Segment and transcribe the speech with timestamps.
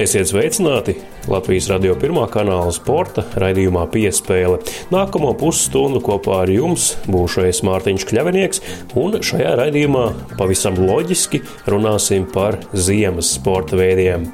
[0.00, 0.94] Esiet sveicināti
[1.28, 4.56] Latvijas radio pirmā kanāla sporta raidījumā Piespēle.
[4.88, 8.62] Nākamo pusstundu kopā ar jums būšu es Mārtiņš Kļavinieks,
[8.96, 10.06] un šajā raidījumā
[10.38, 14.30] pavisam loģiski runāsim par ziemas sporta veidiem.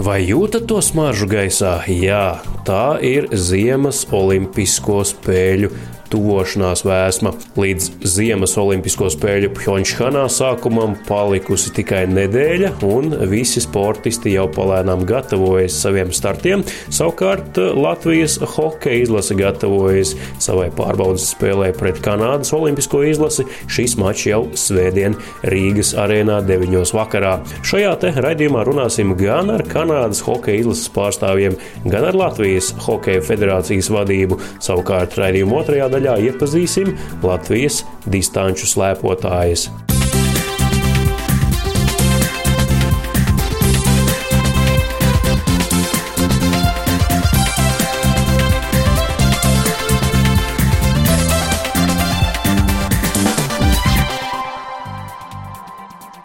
[0.00, 1.76] Vai jūtat to smaržu gaisā?
[1.92, 5.68] Jā, tā ir Ziemas Olimpisko spēļu
[6.12, 7.34] tuvošanās vēsma.
[7.58, 15.76] Līdz Ziemas Olimpisko spēļu Pjončhanā sākumam palikusi tikai nedēļa, un visi sportisti jau palēnām gatavojas
[15.84, 16.64] saviem startiem.
[16.92, 23.46] Savukārt Latvijas hokeja izlase gatavojas savai pārbaudas spēlē pret Kanādas Olimpisko izlasi.
[23.70, 25.16] Šis mačs jau svētdien
[25.50, 26.78] Rīgas arēnā 9.
[26.94, 27.38] vakarā.
[27.66, 31.56] Šajā te raidījumā runāsim gan ar Kanādas hokeja izlases pārstāvjiem,
[31.88, 34.38] gan ar Latvijas hokeja federācijas vadību.
[34.64, 36.92] Savukārt raidījuma otrajā daļā iepazīsim
[37.24, 39.68] Latvijas distanču slēpotājus.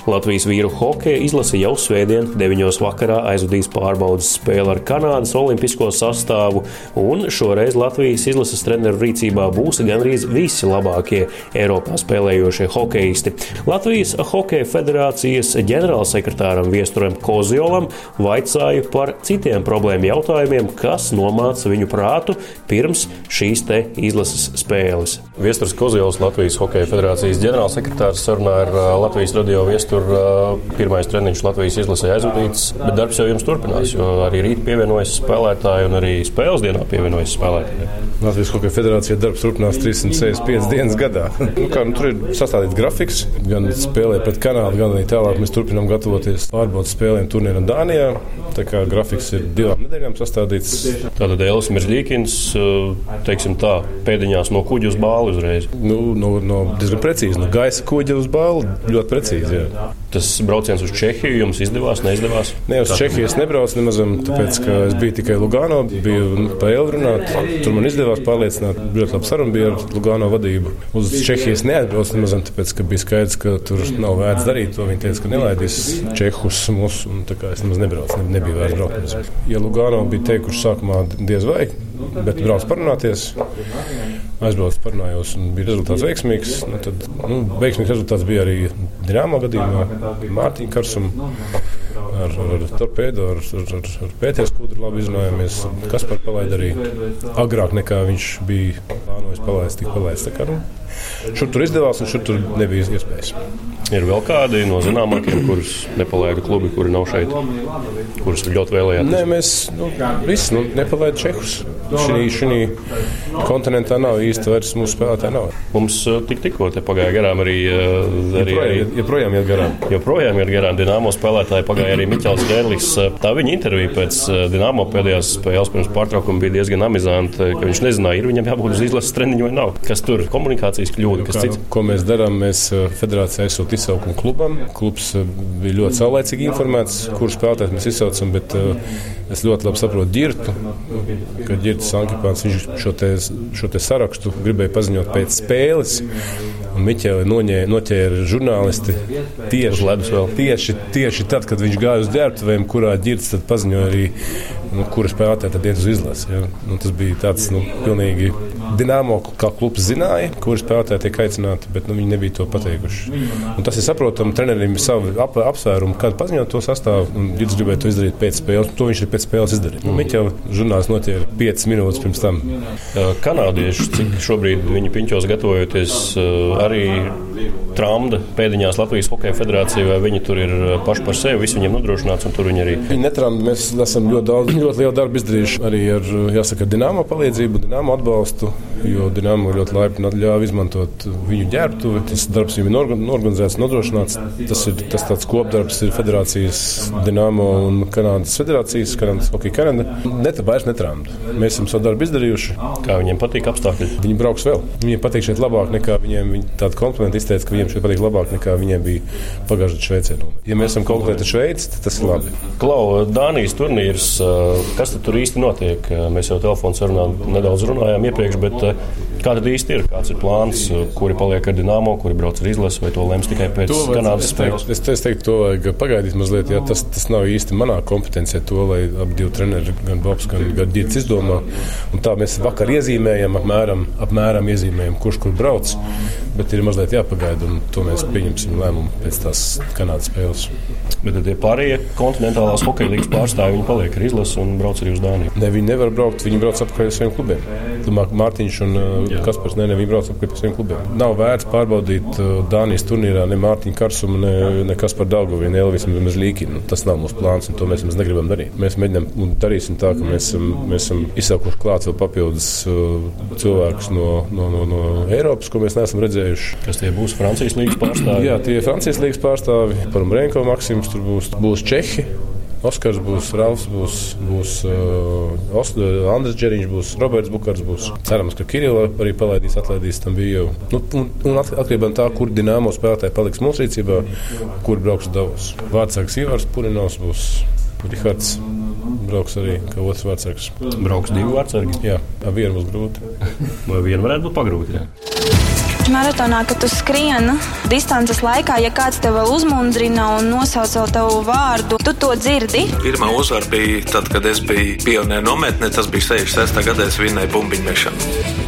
[0.09, 2.63] Latvijas vīru hokeja izlase jau svētdien, 9.
[2.81, 6.63] vakarā aizvadīs pārbaudas spēli ar Kanādas olimpisko sastāvu,
[6.97, 13.35] un šoreiz Latvijas izlases treneru rīcībā būs gandrīz visi labākie Eiropā spēlējošie hokeisti.
[13.69, 22.37] Latvijas Hokeja federācijas ģenerālsekretāram Viesturam Kozjolam vaicāju par citiem problēmu jautājumiem, kas nomāca viņu prātu
[22.71, 25.19] pirms šīs te izlases spēles.
[25.37, 31.79] Viesturs Kozjols, Latvijas Hokeja federācijas ģenerālsekretārs, sarunā ar Latvijas radio viesturu tur pirmais treniņš Latvijas
[31.83, 36.63] izlasē aizvadīts, bet darbs jau jums turpinās, jo arī rīt pievienojas spēlētāji un arī spēles
[36.63, 37.89] dienā pievienojas spēlētāji.
[38.19, 41.29] Latvijas Hokeja federācija darbs turpinās 365 dienas gadā.
[41.39, 45.53] nu, kā, nu, tur ir sastādīts grafiks, gan spēlē pret Kanādu, gan arī tālāk mēs
[45.55, 48.09] turpinām gatavoties pārbaudas spēlēm turnīram Dānijā.
[48.57, 50.73] Tā kā grafiks ir divām nedēļām sastādīts.
[51.15, 52.35] Tātad Elis Miržģīkins,
[53.27, 55.69] teiksim tā, pēdiņās no kuģa uz bāli uzreiz.
[55.79, 59.61] Nu, no, no, diezgan precīzi, no gaisa kuģa uz bāli ļoti precīzi.
[59.61, 59.78] Jā.
[60.09, 62.51] Tas brauciens uz Čehiju jums izdevās, neizdevās?
[62.71, 66.97] Nē, uz Čehiju es nebraucu nemaz, tāpēc, ka es biju tikai Lugano, biju pa Elru
[66.97, 67.29] runāt.
[67.61, 70.73] Tur man izdevās pārliecināt, ļoti labi saruna bija ar Lugano vadību.
[70.97, 74.87] Uz Čehiju es neatbraucu nemaz, tāpēc, ka bija skaidrs, ka tur nav vērts darīt to.
[74.89, 75.77] Viņi teica, ka nelaidīs
[76.17, 79.31] Čehus mūsu, un tā kā es nemaz nebraucu, ne, nebija vērts braukt.
[79.51, 81.69] Ja Lugano bija teikuši sākumā diez vai,
[82.25, 83.29] bet brauc parunāties
[84.39, 86.55] aizbraucu, parunājos, un bija rezultāts veiksmīgs.
[86.69, 88.57] Nu, tad, nu, veiksmīgs rezultāts bija arī
[89.07, 89.85] Dienāmo gadījumā,
[90.37, 91.29] Mārtiņa Karsuma.
[92.19, 95.59] Ar, ar, torpēdu, ar, ar, ar, ar pētījuma skudru labi izrunājāmies.
[95.91, 96.71] Kas par palaidi arī
[97.43, 100.31] agrāk nekā viņš bija plānojis palaist, tik palaists.
[100.49, 100.57] Nu,
[101.37, 103.33] šur tur izdevās, un šur tur nebija iespējas.
[103.89, 107.31] Ir vēl kādi no zināmākajiem, kurus nepalaida klubi, kuri nav šeit,
[108.21, 109.09] kurus ļoti vēlējāties?
[109.15, 109.89] Nē, mēs nu,
[110.27, 111.59] visi nu, nepalaidām čehus.
[111.89, 112.51] Šī,
[113.47, 115.33] kontinentā nav īsti vairs mūsu spēlētāji.
[115.33, 115.47] Nav.
[115.73, 115.95] Mums
[116.29, 117.55] tik, tikko te pagāja garām arī.
[118.43, 119.73] arī, arī joprojām iet garām.
[119.89, 120.77] Joprojām iet garām.
[120.77, 122.91] Dienāmo spēlētāji pagāja arī Miķels Gērlis.
[123.23, 124.19] Tā viņa intervija pēc
[124.53, 128.85] Dienāmo pēdējās spēles pirms pārtraukuma bija diezgan amizanta, ka viņš nezināja, ir viņam jābūt uz
[128.85, 129.73] izlases treniņu vai nav.
[129.89, 131.61] Kas tur komunikācijas kļūda, kas cits?
[131.73, 132.37] Ko mēs darām?
[132.45, 132.67] Mēs
[133.01, 134.57] federācijā esot izsaukumu klubam.
[134.75, 135.13] Klubs
[135.63, 138.55] bija ļoti saulēcīgi informēts, kurus spēlētājus mēs izsaucam, bet
[139.33, 140.55] es ļoti labi saprotu ģirtu,
[141.47, 143.11] ka Girts Sankipāns, viņš šo, te,
[143.57, 145.99] šo te sarakstu gribēja paziņot pēc spēles.
[146.79, 147.25] Miķeli
[147.67, 148.93] noķēra žurnālisti
[149.51, 149.87] tieši,
[150.37, 154.05] tieši, tieši tad, kad viņš gāja uz ģērbtuvēm, kurā ģirts paziņoja arī,
[154.75, 156.29] nu, kura spēlētāja tad iet uz izlasi.
[156.31, 156.41] Ja?
[156.69, 158.31] Nu, tas bija tāds nu, pilnīgi
[158.79, 163.21] Dienāmo kā klubs zināja, kuras spēlētāji tiek aicināti, bet nu, viņi nebija to pateikuši.
[163.55, 167.25] Un tas ir saprotami, trenerim ir savi ap, apsvērumi, kad paziņot to sastāvu.
[167.39, 168.73] Viņš gribēja to izdarīt pēc spēles.
[168.77, 169.87] To viņš ir pēc spēles izdarījis.
[169.87, 172.41] Nu, Miķels žurnāls noķēra 5 minūtes pirms tam.
[173.25, 175.97] Kanādieši, cik šobrīd viņi piņķos gatavojoties,
[176.61, 176.85] arī
[177.77, 180.53] tramda pēdiņās Latvijas Hokeja federācija, vai viņi tur ir
[180.85, 182.75] paši par sevi, viss viņiem nodrošināts, un tur viņi arī.
[182.89, 187.63] Viņi netramda, mēs esam ļoti daudz, ļoti lielu darbu izdarījuši arī ar, jāsaka, Dienāmo palīdzību,
[187.65, 188.51] Dienāmo atbalstu,
[188.87, 192.03] jo Dienāmo ļoti laipni ļāva izmantot viņu ģērbtuvi.
[192.11, 194.19] Tas darbs viņam ir organizēts, nodrošināts.
[194.49, 196.61] Tas ir tas tāds kopdarbs ir federācijas
[197.05, 199.99] Dienāmo un Kanādas federācijas, Kanādas Hokeja Kanāda.
[200.23, 201.13] Net, vairs netramda.
[201.39, 202.57] Mēs esam savu darbu izdarījuši.
[202.85, 203.89] Kā viņiem patīk apstākļi?
[204.05, 204.63] Viņi brauks vēl.
[204.83, 206.33] Viņiem patīk šeit labāk nekā viņiem.
[206.35, 209.19] Viņi tādu komplimentu izteica, ka viņiem šeit patīk labāk nekā viņiem bija
[209.49, 210.19] pagājušajā Šveicē.
[210.49, 212.33] Ja mēs esam konkurēti ar Šveici, tad tas ir labi.
[212.61, 214.09] Klau, Dānijas turnīrs,
[214.77, 215.91] kas tur īsti notiek?
[216.13, 217.07] Mēs jau telefonā sarunā
[217.37, 218.59] nedaudz runājām iepriekš, bet
[219.19, 219.81] Kā tad īsti ir?
[219.89, 220.61] Kāds ir plāns,
[220.95, 224.63] kuri paliek ar Dienāmo, kuri brauc ar izlasi, vai to lems tikai pēc Kanādas spēles?
[224.71, 228.63] Es, es teiktu, to vajag pagaidīt mazliet, jo tas, tas nav īsti manā kompetencijā, to,
[228.69, 231.41] lai ap divi treneri, gan Bobs, gan, gan Dīts izdomā.
[231.91, 235.75] Un tā mēs vakar iezīmējam, apmēram, apmēram iezīmējam, kurš kur brauc,
[236.39, 239.43] bet ir mazliet jāpagaida, un to mēs pieņemsim lēmumu pēc tās
[239.75, 240.47] Kanādas spēles.
[241.03, 244.95] Bet tad tie pārējie kontinentālās hokeja līnijas pārstāvji, viņi paliek ar izlasi un brauc arī
[244.95, 245.33] uz Dāniju.
[245.39, 247.43] Ne, viņi nevar braukt, viņi brauc apkārt saviem klubiem.
[247.85, 248.77] Domāju, Mārtiņš un
[249.09, 249.21] Jā.
[249.25, 250.89] Kaspars, ne, ne, viņi brauc apkārt saviem klubiem.
[250.99, 252.19] Nav vērts pārbaudīt
[252.51, 254.33] Dānijas turnīrā ne Mārtiņu Karsumu, ne,
[254.67, 256.47] ne Kasparu Daugovu, ne Elvis Mezlīki.
[256.49, 258.55] Nu, tas nav mūsu plāns, un to mēs, negribam darīt.
[258.59, 263.09] Mēs mēģinām un darīsim tā, ka mēs esam, mēs esam izsaukuši klāt vēl papildus uh,
[263.39, 266.63] cilvēkus no, no, no, no Eiropas, ko mēs neesam redzējuši.
[266.65, 268.29] Kas tie būs Francijas līnijas pārstāvji?
[268.29, 272.05] Jā, tie ir Francijas līnijas pārstāvji, Parmrenko Maksims tur būs, būs Čehi.
[272.65, 277.63] Oskars būs, Rāvs būs, būs uh, Andris Čeriņš, būs Roberts Bukars.
[277.63, 277.87] Būs.
[278.07, 280.49] Cerams, ka Kirillo arī palaidīs, atlaidīs tam bija jau.
[280.73, 284.01] Nu, un, un atkarībā no tā, kur dināmo spēlētāji paliks mūsu rīcībā,
[284.67, 285.53] kur brauks Davos.
[285.71, 287.27] Vārdsargs Ivars Purinovs būs
[287.87, 288.35] Rihards.
[289.09, 290.51] Brauks arī kā otrs vārdsargs.
[290.59, 291.79] Brauks divi vārdsargi?
[291.87, 293.13] Jā, ar vienu būs grūti.
[293.71, 294.81] Vai vienu varētu būt pagrūti?
[294.81, 295.38] Jā
[295.93, 297.35] maratonā, kad tu skrieni
[297.71, 302.65] distances laikā, ja kāds tev vēl uzmundrina un nosauc tavu vārdu, tu to dzirdi.
[302.83, 306.61] Pirmā uzvara bija tad, kad es biju pionieru nometnē, tas bija 66.
[306.69, 308.47] gadā, es vinnēju bumbiņu mešanu.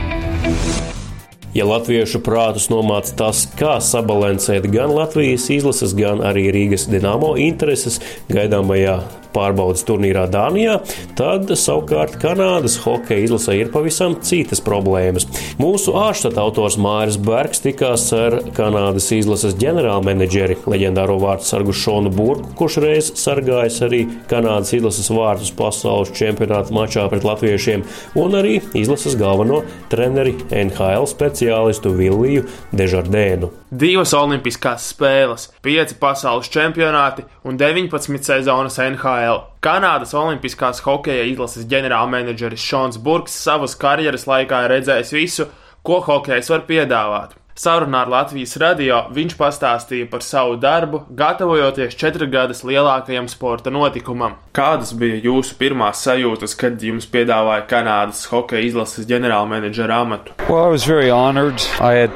[1.52, 8.00] Ja latviešu prātus nomāca tas, kā sabalansēt gan Latvijas izlases, gan arī Rīgas dīnāmo intereses
[8.32, 9.02] gaidāmajā
[9.36, 10.80] pārbaudas turnīrā Dānijā,
[11.18, 15.28] tad savukārt Kanādas hokeja izlasē ir pavisam citas problēmas.
[15.62, 22.54] Mūsu ārštata autors Māris Bergs tikās ar Kanādas izlases ģenerālmenedžeri, leģendāro vārtu sargu Šonu Burku,
[22.60, 27.86] kurš reiz sargājis arī Kanādas izlases vārtus pasaules čempionāta mačā pret latviešiem,
[28.20, 33.61] un arī izlases galveno treneri NHL speciālistu Viliju Dežardēnu.
[33.72, 39.38] Divas olimpiskās spēles, pieci pasaules čempionāti un 19 sezonas NHL.
[39.64, 45.48] Kanādas Olimpiskās hokeja izlases ģenerālmenedžeris Šons Burks savas karjeras laikā ir redzējis visu,
[45.88, 47.38] ko hokejs var piedāvāt.
[47.62, 54.40] Sarunā ar Latvijas radio viņš pastāstīja par savu darbu, gatavojoties četru gadus lielākajam sporta notikumam.
[54.58, 60.34] Kādas bija jūsu pirmās sajūtas, kad jums piedāvāja Kanādas hokeja izlases ģenerālmenedžera amatu?
[60.50, 60.74] Well,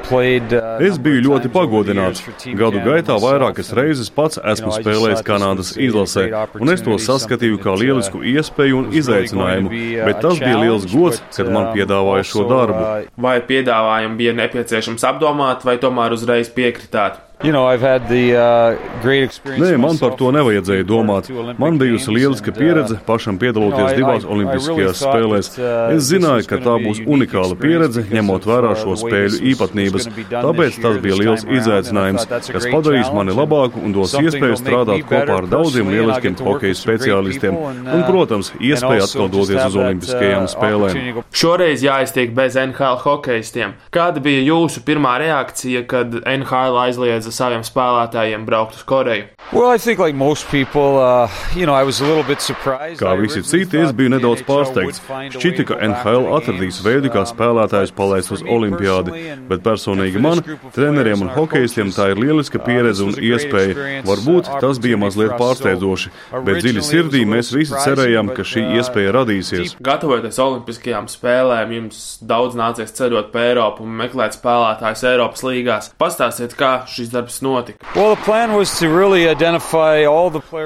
[0.08, 2.24] played, uh, es biju ļoti pagodināts.
[2.58, 6.26] Gadu gaitā vairākas reizes pats esmu spēlējis Kanādas izlasē,
[6.58, 9.70] un es to saskatīju kā lielisku iespēju un izaicinājumu,
[10.10, 12.84] bet tas bija liels gods, kad man piedāvāja šo darbu.
[13.14, 15.35] Vai piedāvājumu bija nepieciešams apdomāt?
[15.36, 17.20] Apdomāt, vai tomēr uzreiz piekritāt?
[17.44, 18.96] You know, the, uh,
[19.60, 21.26] Nē, man par to nevajadzēja domāt.
[21.60, 25.50] Man bijusi lieliska pieredze pašam piedaloties divās olimpiskajās spēlēs.
[25.60, 30.08] Uh, es zināju, ka tā būs unikāla pieredze, ņemot vērā šo spēļu īpatnības.
[30.32, 35.50] Tāpēc tas bija liels izaicinājums, kas padarīs mani labāku un dos iespēju strādāt kopā ar
[35.52, 37.52] daudziem lieliskiem hokeja speciālistiem.
[37.52, 41.22] Un, uh, protams, iespēju atkal doties uz olimpiskajām spēlēm.
[41.36, 43.76] Šoreiz jāiztiek bez NHL hokeistiem.
[43.92, 49.26] Kāda bija jūsu pirmā reakcija, kad NHL aizliedz ieteica saviem spēlētājiem braukt uz Koreju?
[49.52, 50.16] Well, think, like
[50.50, 51.74] people, uh, you know,
[52.98, 55.00] kā visi citi, es biju nedaudz pārsteigts.
[55.06, 59.14] Šķita, ka NHL atradīs veidu, kā spēlētājus palaist uz olimpiādi,
[59.46, 60.42] bet personīgi man,
[60.74, 64.02] treneriem un hokeistiem tā ir lieliska pieredze un iespēja.
[64.06, 66.10] Varbūt tas bija mazliet pārsteidzoši,
[66.46, 69.76] bet dziļi sirdī mēs visi cerējām, ka šī uh, iespēja radīsies.
[69.86, 75.92] Gatavoties Olimpiskajām spēlēm, jums daudz nācies ceļot pa Eiropu un meklēt spēlētājus Eiropas līgās.
[76.02, 77.80] Pastāstiet, kā šis darbs notika?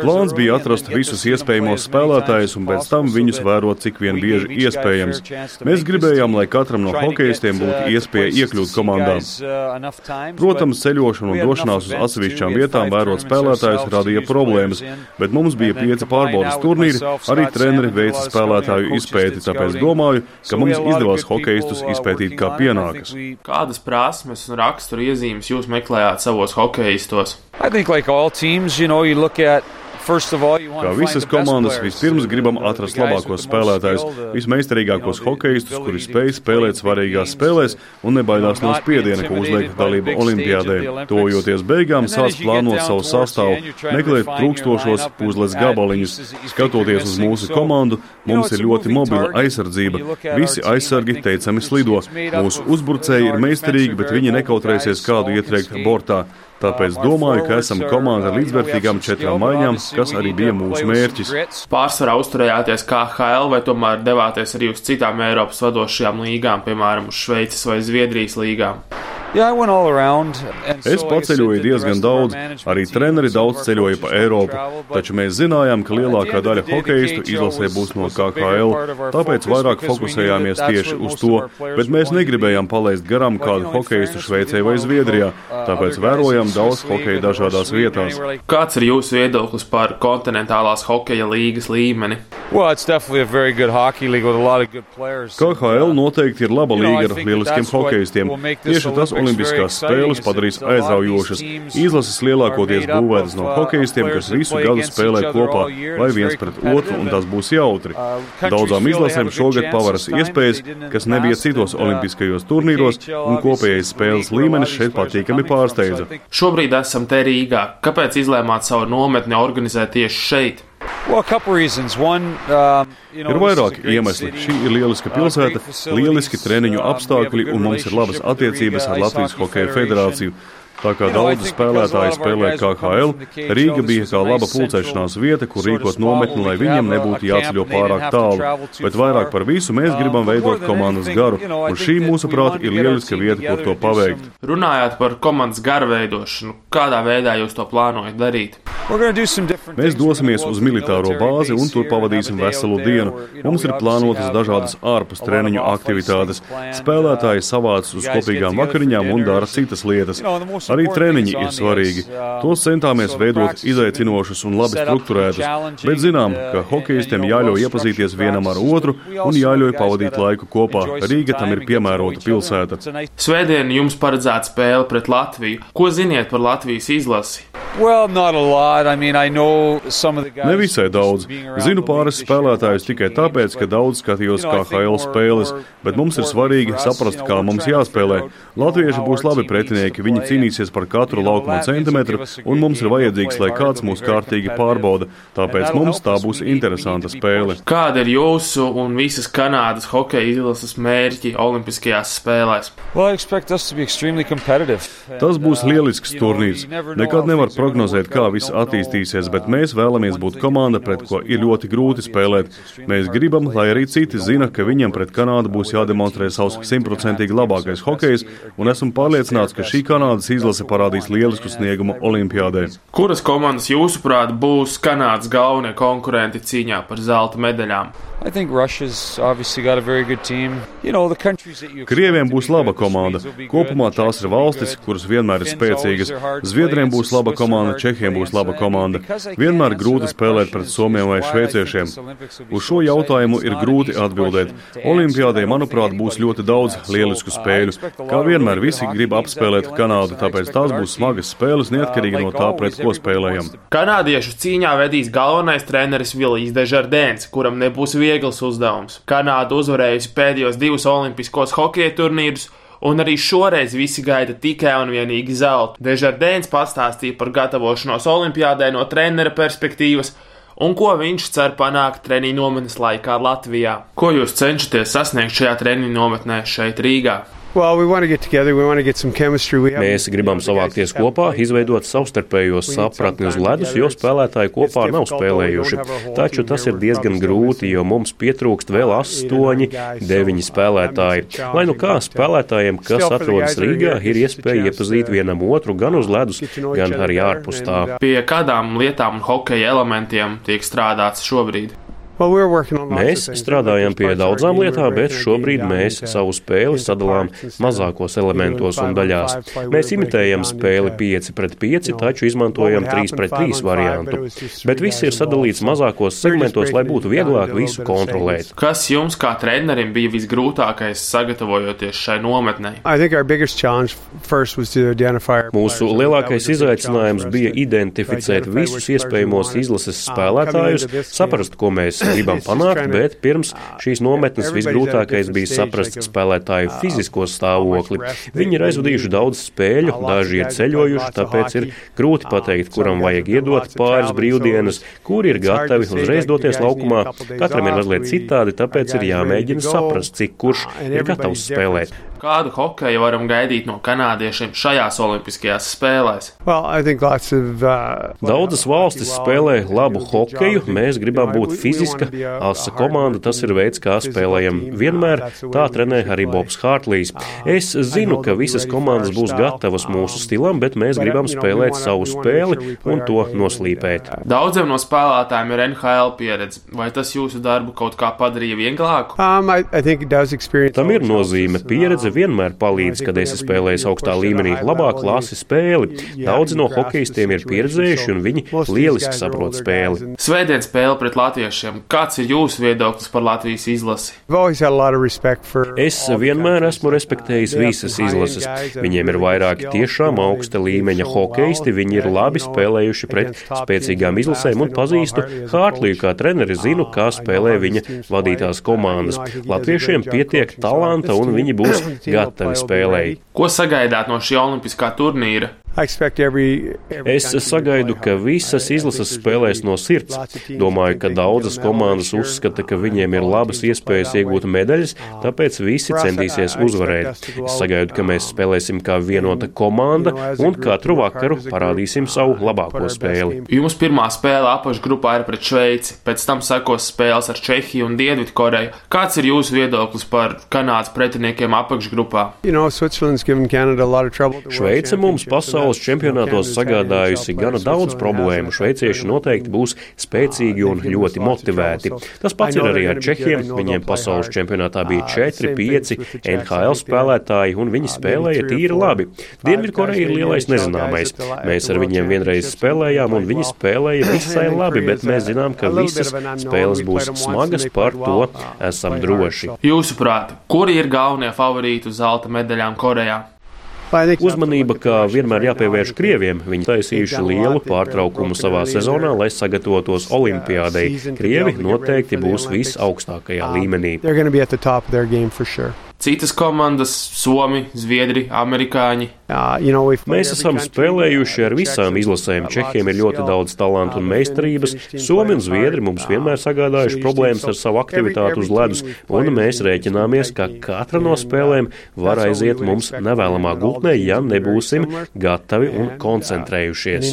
[0.05, 5.23] Plāns bija atrast visus iespējamos spēlētājus un pēc tam viņus vērot cik vien bieži iespējams.
[5.67, 9.19] Mēs gribējām, lai katram no hokeistiem būtu iespēja iekļūt komandā.
[9.21, 9.91] Uh,
[10.39, 14.83] Protams, ceļošana un došanās uz atsevišķām vietām vērot spēlētājus radīja problēmas,
[15.21, 20.79] bet mums bija pieci pārbaudas turnīri, arī treneri veica spēlētāju izpēti, tāpēc domāju, ka mums
[20.79, 23.15] izdevās hokeistus izpētīt kā pienākas.
[23.47, 27.39] Kādas prasmes un raksturu iezīmes jūs meklējāt savos savos hokeistos?
[27.61, 29.63] I think like all teams, you know, you look at
[30.07, 34.05] Kā visas komandas, vispirms gribam atrast labākos spēlētājus,
[34.35, 37.77] vismeistarīgākos hokeistus, kuri spēj spēlēt svarīgās spēlēs
[38.07, 40.79] un nebaidās no spiediena, ko uzliek dalība olimpiādē.
[41.11, 46.19] Tojoties beigām, sāc plānot savu sastāvu, meklēt trūkstošos puzles gabaliņus.
[46.55, 50.05] Skatoties uz mūsu komandu, mums ir ļoti mobila aizsardzība.
[50.41, 52.01] Visi aizsargi teicami slido.
[52.11, 56.25] Mūsu uzbrucēji ir meistarīgi, bet viņi nekautrēsies kādu ietriekt bortā.
[56.61, 61.63] Tāpēc domāju, ka esam komanda līdzvērtīgām četrām maiņām, kas arī bija mūsu mērķis.
[61.73, 67.65] Pārsvarā uzturējāties KHL vai tomēr devāties arī uz citām Eiropas vadošajām līgām, piemēram, uz Šveices
[67.71, 68.85] vai Zviedrijas līgām?
[69.31, 72.35] Es paceļoju diezgan daudz,
[72.67, 74.59] arī treneri daudz ceļoja pa Eiropu,
[74.91, 78.75] taču mēs zinājām, ka lielākā daļa hokeistu izlasē būs no KKL,
[79.15, 84.75] tāpēc vairāk fokusējāmies tieši uz to, bet mēs negribējām palaist garām kādu hokeistu Šveicē vai
[84.83, 85.31] Zviedrijā,
[85.69, 88.19] tāpēc vērojam daudz hokeja dažādās vietās.
[88.51, 92.19] Kāds ir jūsu viedoklis par kontinentālās hokeja līgas līmeni?
[92.51, 95.39] Well, it's definitely a very good hockey league with a lot of good players.
[95.39, 98.33] KHL noteikti ir laba līga ar lieliskiem hokeistiem.
[98.65, 101.43] Tieši tas Olimpiskās spēles padarīs aizraujošas.
[101.79, 105.67] Izlases lielākoties būvētas no hokeistiem, kas visu gadu spēlē kopā
[106.01, 107.97] vai viens pret otru, un tas būs jautri.
[108.43, 110.63] Daudzām izlasēm šogad pavaras iespējas,
[110.93, 116.09] kas nebija citos olimpiskajos turnīros, un kopējais spēles līmenis šeit patīkami pārsteidza.
[116.41, 117.67] Šobrīd esam te Rīgā.
[117.85, 120.67] Kāpēc izlēmāt savu nometni organizēt tieši šeit?
[122.51, 124.31] Um, you know, ir vairāki iemesli.
[124.39, 125.63] Šī ir lieliska pilsēta,
[125.97, 130.35] lieliski treniņu apstākļi un mums ir labas attiecības ar Latvijas Hokeja federāciju.
[130.81, 133.11] Tā kā daudzi spēlētāji spēlē KHL,
[133.53, 138.69] Rīga bija kā laba pulcēšanās vieta, kur rīkot nometni, lai viņiem nebūtu jāceļo pārāk tālu.
[138.81, 143.45] Bet vairāk par visu mēs gribam veidot komandas garu, un šī, mūsuprāt, ir lieliska vieta,
[143.45, 144.31] kur to paveikt.
[144.41, 148.57] Runājot par komandas garu veidošanu, kādā veidā jūs to plānojat darīt?
[149.79, 153.27] Mēs dosimies uz militāro bāzi un tur pavadīsim veselu dienu.
[153.45, 156.43] Mums ir plānotas dažādas ārpus treniņu aktivitātes.
[156.79, 160.23] Spēlētāji savāc uz kopīgām vakariņām un dara citas lietas.
[160.73, 162.07] Arī treniņi ir svarīgi.
[162.43, 168.61] Tos centāmies veidot izaicinošus un labi strukturētus, bet zinām, ka hokeistiem jāļauj iepazīties vienam ar
[168.61, 168.97] otru
[169.27, 170.87] un jāļauj pavadīt laiku kopā.
[171.11, 172.81] Rīga tam ir piemērota pilsēta.
[173.21, 175.65] Svētdien jums paredzēta spēle pret Latviju.
[175.77, 177.50] Ko ziniet par Latvijas izlasi?
[177.79, 178.09] Well,
[178.87, 179.29] I mean, I
[180.45, 181.27] Nevisai daudz.
[181.63, 185.53] Zinu pāris spēlētājus tikai tāpēc, ka daudz skatījos KHL spēles,
[185.87, 188.25] bet mums ir svarīgi saprast, kā mums jāspēlē.
[188.61, 193.53] Latvieši būs labi pretinieki, viņi cīnīsies par katru laukuma centimetru, un mums ir vajadzīgs, lai
[193.55, 195.09] kāds mūs kārtīgi pārbauda.
[195.39, 197.61] Tāpēc mums tā būs interesanta spēle.
[197.71, 202.75] Kāda ir jūsu un visas Kanādas hokeja izlases mērķi Olimpiskajās spēlēs?
[202.99, 203.15] Well,
[205.21, 206.67] Tas būs lielisks turnīrs.
[206.99, 211.71] Nekad nevar prognozēt, kā viss attīstīsies, bet mēs vēlamies būt komanda, pret ko ir ļoti
[211.71, 212.55] grūti spēlēt.
[212.91, 217.85] Mēs gribam, lai arī citi zina, ka viņiem pret Kanādu būs jādemonstrē savs simtprocentīgi labākais
[217.85, 218.25] hokejs,
[218.57, 222.69] un esmu pārliecināts, ka šī Kanādas izlase parādīs lielisku sniegumu Olimpijādē.
[222.97, 227.93] Kuras komandas, jūsuprāt, būs Kanādas galvenie konkurenti cīņā par zelta medaļām?
[231.89, 233.21] Krieviem būs laba komanda.
[233.49, 236.13] Kopumā tās ir valstis, kuras vienmēr ir spēcīgas.
[236.45, 239.01] Zviedriem būs laba komanda, Čehiem būs laba komanda.
[239.41, 241.89] Vienmēr grūti spēlēt pret Somiem vai Šveiciešiem.
[242.53, 244.53] Uz šo jautājumu ir grūti atbildēt.
[244.85, 247.79] Olimpiādē, manuprāt, būs ļoti daudz lielisku spēļu.
[248.05, 252.77] Kā vienmēr visi grib apspēlēt Kanādu, tāpēc tās būs smagas spēles neatkarīgi no tā, pret
[252.77, 253.49] ko spēlējam.
[253.73, 259.01] Kanādiešu cīņā vedīs galvenais treneris Vilijs Dežardēns, kuram nebūs viegli viegls uzdevums.
[259.09, 262.49] Kanāda uzvarējusi pēdējos divus olimpiskos hokeja turnīrus,
[262.81, 265.81] un arī šoreiz visi gaida tikai un vienīgi zeltu.
[265.85, 270.15] Dežardēns pastāstīja par gatavošanos olimpiādē no trenera perspektīvas,
[270.61, 273.77] un ko viņš cer panākt treniņu nometnes laikā Latvijā.
[274.01, 277.21] Ko jūs cenšaties sasniegt šajā treniņu nometnē šeit Rīgā?
[277.53, 277.85] Well, we
[279.83, 285.81] Mēs gribam savākties kopā, izveidot savstarpējos sapratni uz ledus, jo spēlētāji kopā nav spēlējuši.
[286.15, 291.27] Taču tas ir diezgan grūti, jo mums pietrūkst vēl astoņi, deviņi spēlētāji.
[291.59, 296.45] Lai nu kā spēlētājiem, kas atrodas Rīgā, ir iespēja iepazīt vienam otru gan uz ledus,
[296.55, 297.83] gan arī ārpus tā.
[297.99, 301.75] Pie kādām lietām un hokeja elementiem tiek strādāts šobrīd?
[302.21, 307.31] Mēs strādājam pie daudzām lietām, bet šobrīd mēs savu spēli sadalām
[307.63, 309.37] mazākos elementos un daļās.
[309.73, 314.27] Mēs imitējam spēli 5 pret 5, taču izmantojam 3 pret 3 variantu.
[314.69, 318.53] Bet viss ir sadalīts mazākos segmentos, lai būtu vieglāk visu kontrolēt.
[318.59, 322.77] Kas jums kā trenerim bija visgrūtākais sagatavojoties šai nometnei?
[325.57, 333.17] Mūsu lielākais izaicinājums bija identificēt visus iespējamos izlases spēlētājus, saprast, ko mēs gribam panākt, bet
[333.25, 333.53] pirms
[333.83, 338.01] šīs nometnes visgrūtākais bija saprast spēlētāju fizisko stāvokli.
[338.37, 343.75] Viņi ir aizvadījuši daudz spēļu, daži ir ceļojuši, tāpēc ir grūti pateikt, kuram vajag iedot
[343.81, 347.07] pāris brīvdienas, kuri ir gatavi uzreiz doties laukumā.
[347.31, 351.95] Katram ir mazliet citādi, tāpēc ir jāmēģina saprast, cik kurš ir gatavs spēlēt.
[352.21, 356.27] Kādu hokeju varam gaidīt no kanādiešiem šajās Olimpiskajās spēlēs?
[356.45, 360.67] Well, of, uh, Daudzas valstis spēlē labu hokeju.
[360.69, 362.11] Mēs gribam būt fiziska,
[362.45, 363.23] asa komanda.
[363.25, 365.23] Tas ir veids, kā spēlējam vienmēr.
[365.55, 367.15] Tā trenē arī Bobs Hārtlīs.
[367.49, 372.77] Es zinu, ka visas komandas būs gatavas mūsu stilam, bet mēs gribam spēlēt savu spēli
[372.85, 374.13] un to noslīpēt.
[374.29, 376.67] Daudziem no spēlētājiem ir NHL pieredze.
[376.77, 379.17] Vai tas jūsu darbu kaut kā padarīja vieglāku?
[379.17, 381.65] Um, I, I Tam ir nozīme.
[381.65, 384.57] Pieredze vienmēr palīdz, kad esi spēlējis augstā līmenī.
[384.67, 386.01] Labāk lasi spēli.
[386.21, 390.15] Daudzi no hokeistiem ir pieredzējuši un viņi lieliski saprot spēli.
[390.21, 391.83] Svētdien spēle pret latviešiem.
[391.91, 394.17] Kāds ir jūsu viedoklis par Latvijas izlasi?
[395.81, 398.47] Es vienmēr esmu respektējis visas izlases.
[398.81, 401.75] Viņiem ir vairāki tiešām augsta līmeņa hokeisti.
[401.75, 407.57] Viņi ir labi spēlējuši pret spēcīgām izlasēm un pazīstu Hārtliju kā treneri, zinu, kā spēlē
[407.63, 409.21] viņa vadītās komandas.
[409.49, 413.17] Latviešiem pietiek talanta un viņi būs gatavi spēlēji.
[413.37, 415.53] Ko sagaidāt no šī olimpiskā turnīra?
[417.07, 420.17] Es sagaidu, ka visas izlases spēlēs no sirds.
[420.59, 426.57] Domāju, ka daudzas komandas uzskata, ka viņiem ir labas iespējas iegūt medaļas, tāpēc visi centīsies
[426.61, 427.29] uzvarēt.
[427.45, 430.13] Es sagaidu, ka mēs spēlēsim kā vienota komanda
[430.43, 433.45] un katru vakaru parādīsim savu labāko spēli.
[433.55, 438.75] Jums pirmā spēle apakšgrupā ir pret Šveici, pēc tam sekos spēles ar Čehiju un Dienvidkoreju.
[438.91, 442.27] Kāds ir jūsu viedoklis par Kanādas pretiniekiem apakšgrupā?
[444.51, 448.53] Šveice mums pasaulē pasaules čempionātos sagādājusi gana daudz problēmu.
[448.55, 451.93] Šveicieši noteikti būs spēcīgi un ļoti motivēti.
[452.23, 453.45] Tas pats ir arī ar Čehiem.
[453.57, 455.93] Viņiem pasaules čempionātā bija 4, 5
[456.25, 459.09] NHL spēlētāji, un viņi spēlēja tīri labi.
[459.45, 461.13] Dienvidkoreja ir lielais nezināmais.
[461.49, 466.13] Mēs ar viņiem vienreiz spēlējām, un viņi spēlēja visai labi, bet mēs zinām, ka visas
[466.45, 468.31] spēles būs smagas, par to
[468.71, 469.53] esam droši.
[469.67, 473.21] Jūsuprāt, kuri ir galvenie favorīti zelta medaļām Korejā?
[473.91, 476.43] Uzmanība, kā vienmēr jāpievērš Krieviem.
[476.47, 480.95] Viņi taisījuši lielu pārtraukumu savā sezonā, lai sagatavotos Olimpiādei.
[481.19, 483.99] Krievi noteikti būs visaugstākajā līmenī.
[486.01, 489.11] Citas komandas, Somi, Zviedri, Amerikāņi.
[490.09, 492.47] Mēs esam spēlējuši ar visām izlasēm.
[492.49, 494.73] Čehiem ir ļoti daudz talantu un meistarības.
[494.97, 498.81] Somi un Zviedri mums vienmēr sagādājuši problēmas ar savu aktivitāti uz ledus,
[499.13, 501.69] un mēs rēķināmies, ka katra no spēlēm
[502.01, 504.89] var aiziet mums nevēlamā gultnē, ja nebūsim
[505.21, 507.13] gatavi un koncentrējušies.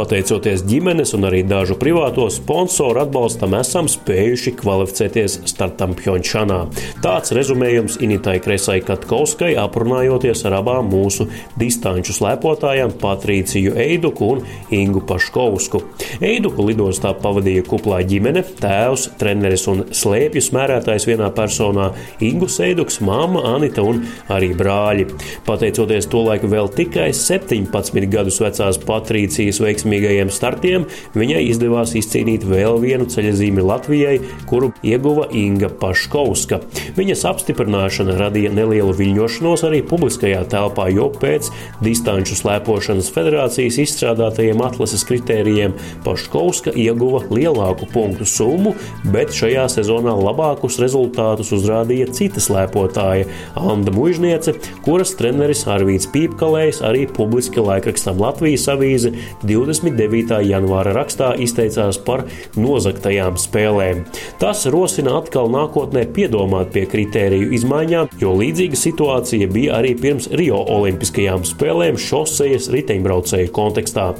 [0.00, 6.60] Pateicoties ģimenes un arī dažu privāto sponsoru atbalstam, esam spējuši kvalificēties startam Pjončanā.
[7.04, 11.26] Tāds rezumējums Initai Kresai Katkovskai aprunājoties ar abām mūsu
[11.60, 14.40] distanču slēpotājām Patrīciju Eiduku un
[14.72, 15.82] Ingu Paškovsku.
[16.24, 21.90] Eiduku lidostā pavadīja kuplā ģimene, tēvs, treneris un slēpju smērētājs vienā personā-
[22.30, 24.00] Ingus Eiduks, māma Anita un
[24.32, 25.10] arī brāļi.
[25.44, 30.86] Pateicoties to laiku vēl tikai 17 gadus vecās Patrīcijas veiksmīgās veiksmīgajiem startiem
[31.18, 36.60] viņai izdevās izcīnīt vēl vienu ceļzīmi Latvijai, kuru ieguva Inga Paškovska.
[36.96, 41.50] Viņas apstiprināšana radīja nelielu viļņošanos arī publiskajā telpā, jo pēc
[41.82, 45.74] distanču slēpošanas federācijas izstrādātajiem atlases kritērijiem
[46.04, 48.74] Paškovska ieguva lielāku punktu summu,
[49.10, 53.26] bet šajā sezonā labākus rezultātus uzrādīja cita slēpotāja
[53.58, 59.12] Anna Mužniece, kuras treneris Arvīts Pīpkalējs arī publiski laikrakstam Latvijas avīze
[59.44, 59.79] 20.
[59.80, 60.40] 29.
[60.44, 62.24] janvāra rakstā izteicās par
[62.60, 64.02] nozagtajām spēlēm.
[64.40, 70.60] Tas rosina atkal nākotnē piedomāt pie kritēriju izmaiņām, jo līdzīga situācija bija arī pirms Rio
[70.76, 74.10] Olimpiskajām spēlēm šosejas riteņbraucēju kontekstā.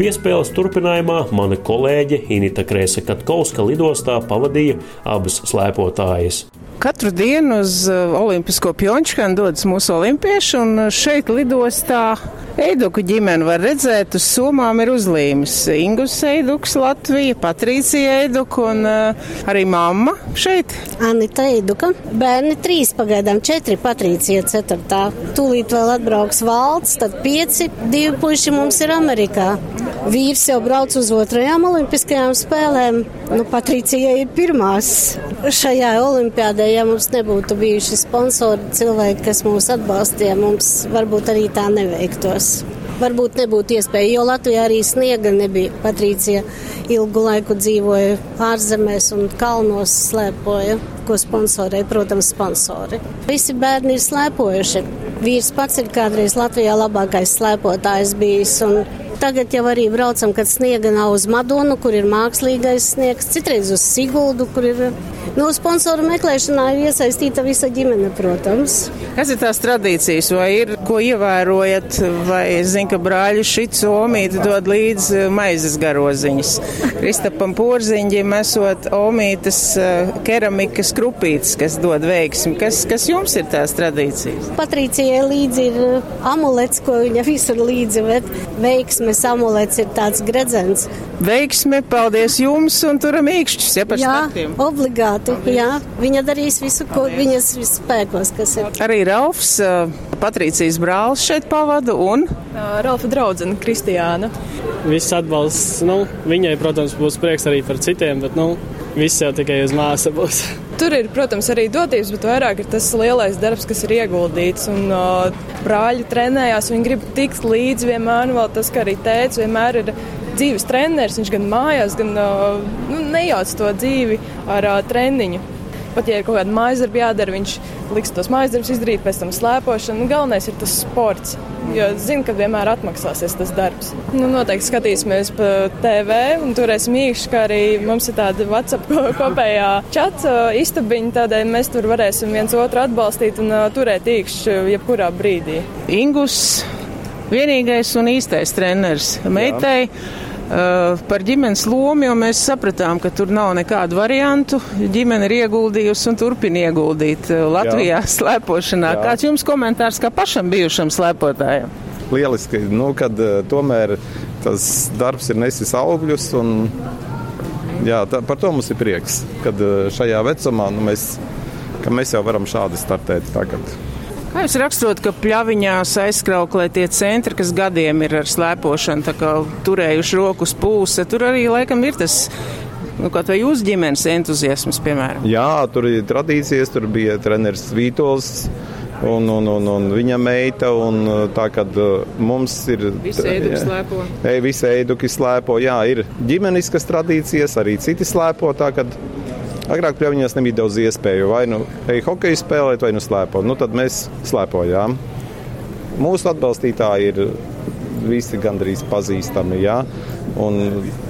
[0.00, 6.44] Piespēles turpinājumā mana kolēģe Inita Krēsa Katkovska lidostā pavadīja abas slēpotājas.
[6.80, 12.14] Katru dienu uz uh, Olimpisko pjončkanu dodas mūsu olimpieši, un uh, šeit lidostā
[12.60, 15.52] Eiduku ģimene var redzēt, uz somām ir uzlīmes.
[15.76, 20.72] Ingus Eiduks, Latvija, Patrīcija Eiduka un uh, arī mamma šeit.
[21.04, 21.92] Anita Eiduka.
[22.16, 25.02] Bērni trīs pagaidām, četri Patrīcija ceturtā.
[25.36, 29.52] Tūlīt vēl atbrauks valsts, tad pieci, divi puiši mums ir Amerikā.
[30.08, 33.02] Vīrs jau brauc uz otrajām olimpiskajām spēlēm.
[33.30, 34.88] Nu, Patricija ir pirmās
[35.44, 41.66] šajā olimpiādē ja mums nebūtu bijuši sponsori, cilvēki, kas mūs atbalstīja, mums varbūt arī tā
[41.72, 42.52] neveiktos.
[43.00, 45.72] Varbūt nebūtu iespēja, jo Latvijā arī sniega nebija.
[45.84, 46.42] Patricija
[46.92, 48.18] ilgu laiku dzīvoja
[48.50, 50.76] ārzemēs un kalnos slēpoja
[51.10, 53.00] ko sponsorēt, protams, sponsori.
[53.26, 54.82] Visi bērni ir slēpojuši.
[55.24, 58.54] Vīrs pats ir kādreiz Latvijā labākais slēpotājs bijis.
[59.20, 63.82] Tagad jau arī braucam, kad sniega nav uz Madonu, kur ir mākslīgais sniegs, citreiz uz
[63.84, 64.78] Siguldu, kur ir
[65.36, 68.86] nu, sponsoru meklēšanā ir iesaistīta visa ģimene, protams.
[69.18, 71.98] Kas ir tās tradīcijas, vai ir ko ievērojat,
[72.30, 76.54] vai zinu, ka brāļu šits omīti dod līdz eh, maizes garoziņas.
[76.96, 82.56] Kristapam Porziņģim esot omītas eh, keramikas krupītes, kas dod veiksmi.
[82.60, 84.54] Kas, kas jums ir tās tradīcijas?
[84.56, 90.22] Patricijai līdzi ir eh, amulets, ko viņa visur līdzi, bet veiksmi veiksmes amulets ir tāds
[90.22, 90.86] gredzens.
[91.20, 94.54] Veiksme, paldies jums, un turam īkšķus, ja par jā, startiem.
[94.58, 95.80] obligāti, jā.
[96.00, 98.70] Viņa darīs visu, ko viņas spēkos, kas ir.
[98.80, 99.58] Arī Raufs,
[100.20, 102.26] Patrīcijas brālis šeit pavada, un?
[102.54, 104.30] Ralfa draudzene Kristiāna.
[104.86, 108.54] Viss atbalsts, nu, viņai, protams, būs prieks arī par citiem, bet, nu,
[108.96, 110.44] viss jau tikai uz māsa būs.
[110.80, 114.64] Tur ir, protams, arī dotības, bet vairāk ir tas lielais darbs, kas ir ieguldīts.
[114.72, 115.28] Un, uh,
[115.60, 118.32] brāļi trenējās, viņi grib tikt līdzi vienmēr.
[118.32, 119.92] Vēl tas, ka arī tēvs vienmēr ir
[120.38, 121.20] dzīves treneris.
[121.20, 124.16] Viņš gan mājās, gan uh, nu, nejauc to dzīvi
[124.48, 125.59] ar uh, treniņu.
[125.94, 127.54] Pat ja ir kaut kāda mājas darba jādara, viņš
[127.96, 130.04] liks tos mājas darbus izdarīt, pēc tam slēpošanu.
[130.04, 131.36] Nu, galvenais ir tas sports.
[131.74, 133.92] Jo zinu, ka vienmēr atmaksāsies tas darbs.
[134.14, 135.50] Nu, noteikti skatīsimies pa
[135.82, 141.70] TV un turēsim īkšķi, kā arī mums ir tāda WhatsApp kopējā čata istabiņa, tādēļ mēs
[141.74, 145.60] tur varēsim viens otru atbalstīt un turēt īkšķi jebkurā brīdī.
[146.00, 146.40] Ingus,
[147.30, 149.78] vienīgais un īstais treneris meitai.
[149.86, 150.28] Jā.
[150.50, 154.58] Uh, par ģimenes lomu, jo mēs sapratām, ka tur nav nekādu variantu.
[154.80, 158.08] Ģimene ir ieguldījusi un turpina ieguldīt uh, Latvijā Jā.
[158.16, 158.90] slēpošanā.
[158.96, 159.04] Jā.
[159.04, 161.70] Kāds jums komentārs kā pašam bijušam slēpotājam?
[162.10, 163.94] Lieliski, nu, kad uh, tomēr
[164.42, 164.66] tas
[164.98, 166.26] darbs ir nesis augļus.
[166.40, 166.66] Un,
[167.86, 169.62] jā, tā, par to mums ir prieks, kad
[169.94, 171.12] šajā vecumā nu, mēs,
[171.86, 173.78] mēs jau varam šādi startēt tagad.
[174.30, 179.14] Kā jūs raksturot, ka pļaviņās aizkrauklē tie centri, kas gadiem ir ar slēpošanu,
[179.66, 182.28] turējuši rokas pūse, tur arī laikam ir tas
[183.00, 185.26] nu, kaut vai jūsu ģimenes entuziasms, piemēram?
[185.26, 188.30] Jā, tur ir tradīcijas, tur bija treneris Vītols.
[189.00, 191.64] Un, un, un, un viņa meita, un tā kā
[192.20, 192.90] mums ir.
[193.00, 194.02] Visi eiduki slēpo.
[194.28, 198.52] Ei, visi eiduki slēpo, jā, ir ģimeniskas tradīcijas, arī citi slēpo.
[198.60, 198.92] Tā, kad
[199.70, 201.60] Agrāk pļaviņās nebija daudz iespēju vai nu
[201.92, 203.46] ej hokeju spēlēt, vai nu slēpot.
[203.46, 204.96] Nu, tad mēs slēpojām.
[206.00, 207.20] Mūsu atbalstītāji ir
[208.08, 209.60] visi gandrīz pazīstami.
[209.62, 209.82] Jā.
[210.40, 210.58] Un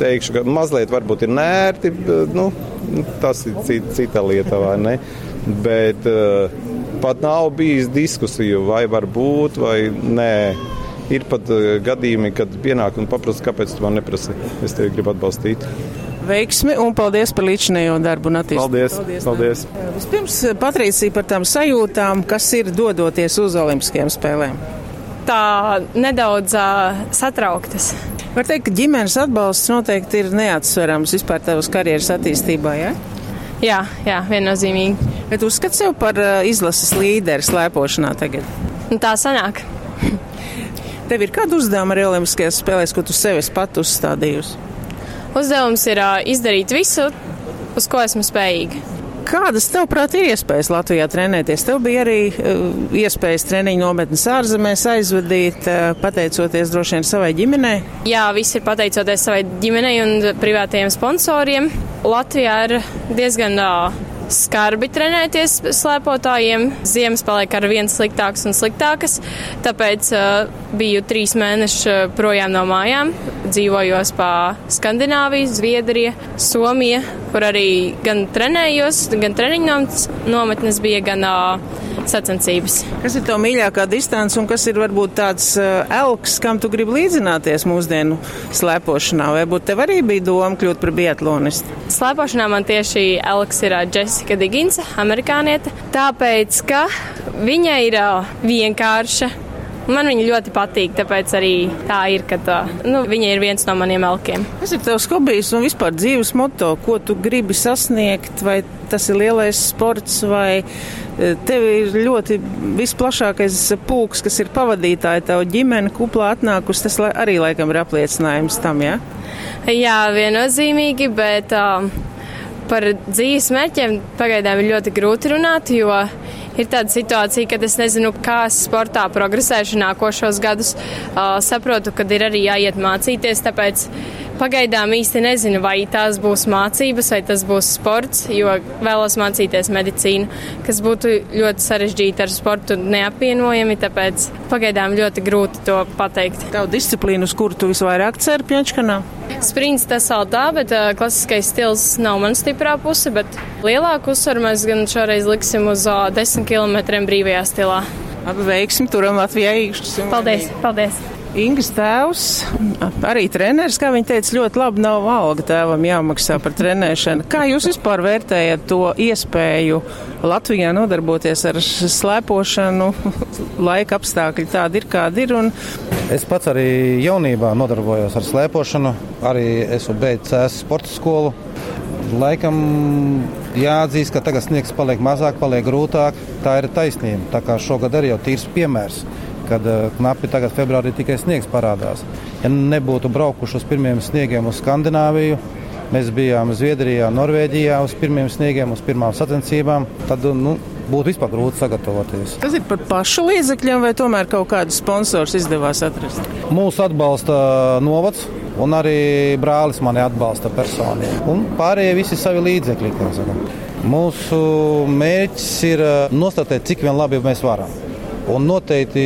[0.00, 1.92] teikšu, ka mazliet varbūt ir nērti,
[2.36, 2.50] nu,
[3.22, 4.94] tas ir cita lieta, vai ne?
[5.64, 6.52] Bet uh,
[7.00, 10.34] pat nav bijis diskusiju, vai var būt, vai nē.
[11.10, 14.36] Ir pat uh, gadījumi, kad pienāk un paprasa, kāpēc tu man neprasi.
[14.66, 15.64] Es tevi gribu atbalstīt
[16.26, 18.66] veiksmi un paldies par līdzinējo darbu un attīstību.
[18.66, 18.96] Paldies!
[18.98, 19.64] paldies, paldies.
[19.96, 24.60] Vispirms Patricija par tām sajūtām, kas ir dodoties uz Olimpiskajām spēlēm.
[25.28, 25.42] Tā
[25.94, 27.92] nedaudz uh, satrauktas.
[28.34, 32.94] Var teikt, ka ģimenes atbalsts noteikti ir neatsverams vispār tavas karjeras attīstībā, ja?
[33.60, 35.10] Jā, jā, viennozīmīgi.
[35.30, 36.16] Bet uzskat sev par
[36.48, 38.46] izlases līderi slēpošanā tagad?
[38.88, 39.60] Nu, tā sanāk.
[41.10, 44.69] Tev ir kāda uzdevuma arī Olimpiskajās spēlēs, ko tu sev esi pat uzstādījusi?
[45.36, 47.10] Uzdevums ir izdarīt visu,
[47.78, 48.80] uz ko esmu spējīga.
[49.30, 51.62] Kādas, tavuprāt, ir iespējas Latvijā trenēties?
[51.68, 52.62] Tev bija arī uh,
[52.98, 57.76] iespējas treniņu nometnes ārzemēs aizvadīt, uh, pateicoties droši vien savai ģimenei?
[58.10, 61.70] Jā, viss ir pateicoties savai ģimenei un privātajiem sponsoriem.
[62.02, 62.78] Latvijā ir
[63.14, 66.68] diezgan uh, skarbi trenēties slēpotājiem.
[66.86, 69.18] Ziemas paliek ar vien sliktākas un sliktākas,
[69.66, 73.12] tāpēc uh, biju trīs mēneši uh, projām no mājām.
[73.50, 74.30] Dzīvojos pa
[74.70, 77.02] Skandināviju, Zviedriju, Somiju,
[77.34, 77.68] kur arī
[78.06, 79.78] gan trenējos, gan treniņu
[80.30, 82.80] nometnes bija, gan uh, sacensības.
[83.02, 86.96] Kas ir tev mīļākā distance un kas ir varbūt tāds uh, elks, kam tu gribi
[87.00, 88.18] līdzināties mūsdienu
[88.56, 89.30] slēpošanā?
[89.36, 91.78] Vai būt tev arī bija doma kļūt par biatlonistu?
[91.92, 93.86] Slēpošanā man tieši elks ir uh,
[94.20, 96.82] Jessica Diginsa, amerikāniete, tāpēc, ka
[97.40, 97.94] viņa ir
[98.44, 99.28] vienkārša.
[99.88, 101.54] Man viņa ļoti patīk, tāpēc arī
[101.88, 104.44] tā ir, ka tā, nu, viņa ir viens no maniem elkiem.
[104.60, 106.74] Kas ir tavs hobijs un vispār dzīves moto?
[106.84, 108.44] Ko tu gribi sasniegt?
[108.44, 108.58] Vai
[108.92, 110.60] tas ir lielais sports vai
[111.16, 112.36] tev ir ļoti
[112.76, 118.84] visplašākais pulks, kas ir pavadītāji, tavu ģimeni kuplā atnākus, tas arī laikam ir apliecinājums tam,
[118.84, 118.98] jā?
[119.00, 119.72] Ja?
[119.72, 121.88] Jā, viennozīmīgi, bet uh,
[122.70, 125.90] par dzīves mērķiem pagaidām ir ļoti grūti runāt, jo
[126.60, 130.74] ir tāda situācija, ka es nezinu, kā sportā progresēšu nākošos gadus.
[130.76, 133.86] Uh, saprotu, ka ir arī jāiet mācīties, tāpēc
[134.40, 140.30] Pagaidām īsti nezinu, vai tās būs mācības, vai tas būs sports, jo vēlos mācīties medicīnu,
[140.64, 146.48] kas būtu ļoti sarežģīti ar sportu neapvienojami, tāpēc pagaidām ļoti grūti to pateikt.
[146.56, 149.02] Tavu disciplīnu, uz kuru tu visvairāk ceri Pjančkanā?
[149.44, 154.48] Sprints tas vēl tā, bet uh, klasiskais stils nav man stiprā puse, bet lielāku uzsvaru
[154.48, 157.80] mēs gan šoreiz liksim uz uh, 10 km brīvajā stilā.
[158.24, 159.96] Abi veiksmi turam Latvijā īkšķus.
[160.08, 161.19] Paldies, paldies!
[161.38, 162.22] Ingas tēvs,
[163.06, 167.22] arī treneris, kā viņa teica, ļoti labi nav alga tēvam jāmaksā par trenēšanu.
[167.30, 169.78] Kā jūs vispār vērtējat to iespēju
[170.26, 172.88] Latvijā nodarboties ar slēpošanu?
[173.68, 175.36] Laika apstākļi tādi ir, kādi ir.
[175.38, 175.52] Un...
[176.10, 176.66] Es pats arī
[177.04, 178.94] jaunībā nodarbojos ar slēpošanu,
[179.30, 179.46] arī
[179.78, 181.30] esmu beidzis sporta skolu.
[182.18, 182.58] Laikam
[183.54, 186.18] jāatzīst, ka tagad sniegs paliek mazāk, paliek grūtāk.
[186.42, 187.36] Tā ir taisnība.
[187.36, 189.04] Tā kā šogad arī jau tīrs piemērs
[189.50, 189.66] kad
[189.98, 192.04] knapi tagad februārī tikai sniegs parādās.
[192.44, 195.38] Ja nebūtu braukuši uz pirmiem sniegiem uz Skandināviju,
[195.90, 200.56] mēs bijām Zviedrijā, Norvēģijā uz pirmiem sniegiem, uz pirmām sacensībām, tad nu,
[200.90, 202.36] būtu vispār grūti sagatavoties.
[202.42, 206.22] Tas ir par pašu līdzekļiem, vai tomēr kaut kādus sponsors izdevās atrast?
[206.54, 207.40] Mūsu atbalsta
[207.84, 208.28] novads.
[208.60, 211.22] Un arī brālis mani atbalsta personīgi.
[211.32, 212.90] Un pārējie visi savi līdzekļi.
[213.88, 214.40] Mūsu
[214.90, 217.70] mērķis ir nostatēt, cik vien labi mēs varam.
[218.30, 219.04] Un noteikti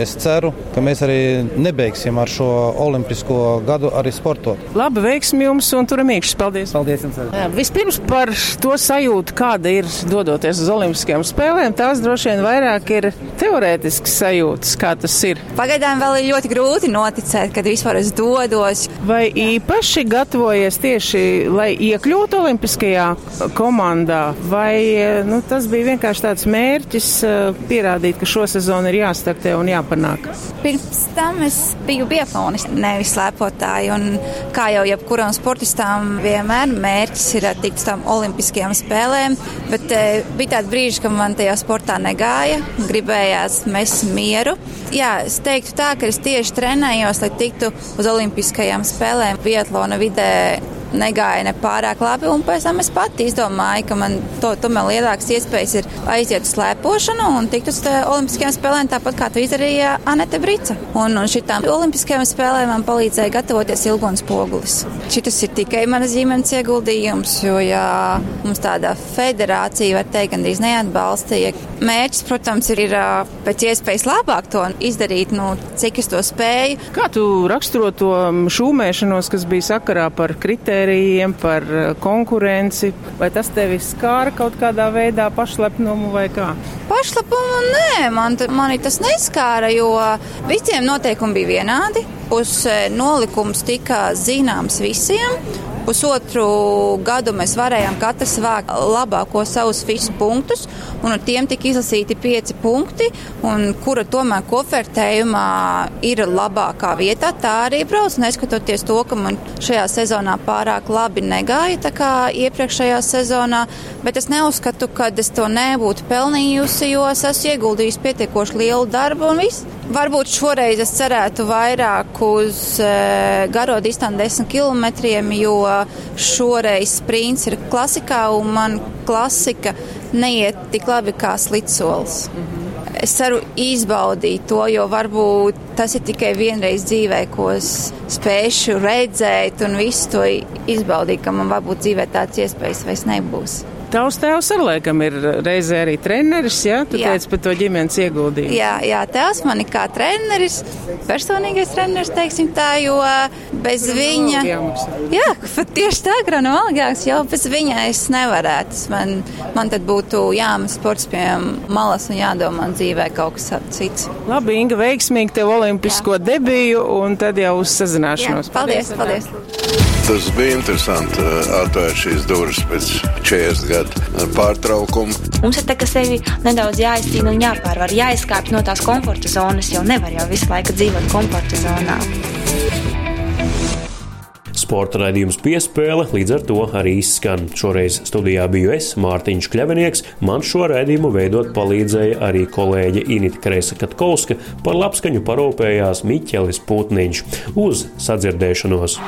[0.00, 1.18] es ceru, ka mēs arī
[1.56, 2.48] nebeigsim ar šo
[2.84, 4.60] olimpisko gadu arī sportot.
[4.78, 6.36] Labi, veiksim jums un turam iekšā.
[6.38, 6.72] Paldies!
[6.76, 7.18] Paldies jums!
[7.56, 11.74] Vispirms par to sajūtu, kāda ir dodoties uz Olimpiskajām spēlēm.
[11.78, 13.08] Tās droši vien vairāk ir
[13.40, 15.40] teorētisks sajūtas, kā tas ir.
[15.58, 18.86] Pagaidām vēl ir ļoti grūti noticēt, kad vispār es dodos.
[19.08, 21.22] Vai īpaši gatavojies tieši,
[21.54, 23.08] lai iekļūtu Olimpiskajā
[23.58, 24.76] komandā, vai
[25.28, 27.10] nu, tas bija vienkārši tāds mērķis
[27.70, 30.28] pierādīt, ka šos sezona ir jāstartē un jāpanāk?
[30.62, 33.90] Pirms tam es biju biatlonis, nevis slēpotāji.
[33.94, 34.18] Un,
[34.54, 39.38] kā jau jebkuram sportistam, vienmēr mērķis ir tikt uz tām olimpiskajām spēlēm.
[39.72, 40.02] Bet e,
[40.38, 44.56] bija tādi brīži, kad man tajā sportā negāja, gribējās mest mieru.
[44.94, 50.32] Jā, es teiktu tā, ka es tieši trenējos, lai tiktu uz olimpiskajām spēlēm biatlona vidē
[50.92, 52.28] negāja ne pārāk labi.
[52.30, 56.54] Un pēc tam es pati izdomāju, ka man to, tomēr lielākas iespējas ir aiziet uz
[56.56, 60.76] slēpošanu un tikt uz Olimpiskajām spēlēm, tāpat kā to izdarīja Anete Brica.
[60.98, 64.80] Un, un šitām Olimpiskajām spēlēm man palīdzēja gatavoties Ilgons Pogulis.
[65.12, 67.86] Šis ir tikai manas ģimenes ieguldījums, jo jā,
[68.44, 71.54] mums tāda federācija, var teikt, gandrīz neatbalstīja.
[71.78, 72.94] Mērķis, protams, ir, ir
[73.46, 76.80] pēc iespējas labāk to izdarīt, nu, cik es to spēju.
[76.96, 78.10] Kā tu raksturo to
[78.52, 80.34] šūmēšanos, kas bija sakarā par
[80.78, 81.64] kritērijiem, par
[82.00, 82.92] konkurenci?
[83.18, 86.54] Vai tas tevi skāra kaut kādā veidā pašlepnumu vai kā?
[86.88, 89.90] Pašlepumu nē, man, mani tas neskāra, jo
[90.46, 92.04] visiem noteikumi bija vienādi.
[92.30, 95.38] Uz nolikums tika zināms visiem.
[95.88, 96.44] Pusotru
[97.00, 100.66] gadu mēs varējām katrs vākt labāko savus visus punktus,
[101.00, 103.06] un ar tiem tika izlasīti pieci punkti,
[103.48, 105.46] un kura tomēr kofertējumā
[106.04, 111.80] ir labākā vietā, tā arī brauc, neskatoties to, ka man šajā sezonā pārāk labi negāja,
[111.88, 113.64] tā kā iepriekšējā sezonā,
[114.04, 119.32] bet es neuzskatu, ka es to nebūtu pelnījusi, jo es esmu ieguldījusi pietiekoši lielu darbu
[119.32, 119.77] un viss.
[119.88, 122.88] Varbūt šoreiz es cerētu vairāk uz e,
[123.48, 124.84] garo distanci 10 km,
[125.32, 125.54] jo
[126.12, 128.76] šoreiz sprints ir klasikā un man
[129.08, 129.72] klasika
[130.12, 132.28] neiet tik labi kā slidsolis.
[132.28, 132.68] Mm -hmm.
[133.02, 139.64] Es ceru izbaudīt to, jo varbūt tas ir tikai vienreiz dzīvē, ko es spēšu redzēt
[139.64, 140.22] un visu to
[140.66, 143.64] izbaudīt, ka man varbūt dzīvē tāds iespējas vairs nebūs.
[143.88, 146.82] Tavs tēvs ar laikam ir reizē arī treneris, jā?
[146.88, 147.14] Tu jā.
[147.14, 148.52] teici par to ģimenes ieguldījumu.
[148.52, 150.58] Jā, jā, tēvs man ir kā treneris,
[151.08, 152.98] personīgais treneris, teiksim tā, jo
[153.64, 154.44] bez viņa.
[155.14, 155.30] Jā,
[155.78, 158.84] tieši tā, granu algāks, jo bez viņa es nevarētu.
[158.92, 159.14] Man,
[159.56, 161.24] man tad būtu jāmas sports pie
[161.72, 164.10] malas un jādomā dzīvē kaut kas cits.
[164.28, 166.24] Labi, Inga, veiksmīgi tev olimpisko jā.
[166.34, 168.52] debiju un tad jau uz sazināšanos.
[168.52, 169.32] Jā, paldies, paldies.
[169.32, 169.97] paldies.
[170.08, 171.20] Tas bija interesanti
[171.52, 172.86] atvērt šīs durvis pēc
[173.28, 175.12] 40 gadu pārtraukuma.
[175.42, 176.16] Mums ir tā, ka sevi
[176.46, 181.12] nedaudz jāizcīna un jāpārvar, jāizkāpj no tās komforta zonas, jo nevar jau visu laiku dzīvot
[181.12, 182.00] komforta zonā.
[184.68, 187.46] Sporta raidījums piespēle līdz ar to arī izskan.
[187.56, 190.04] Šoreiz studijā biju es, Mārtiņš Kļavinieks.
[190.28, 197.24] Man šo raidījumu veidot palīdzēja arī kolēģe Inita Kresa Katkovska, par labskaņu parūpējās Miķelis Putniņš.
[197.56, 199.00] Uz sadzirdēšanos!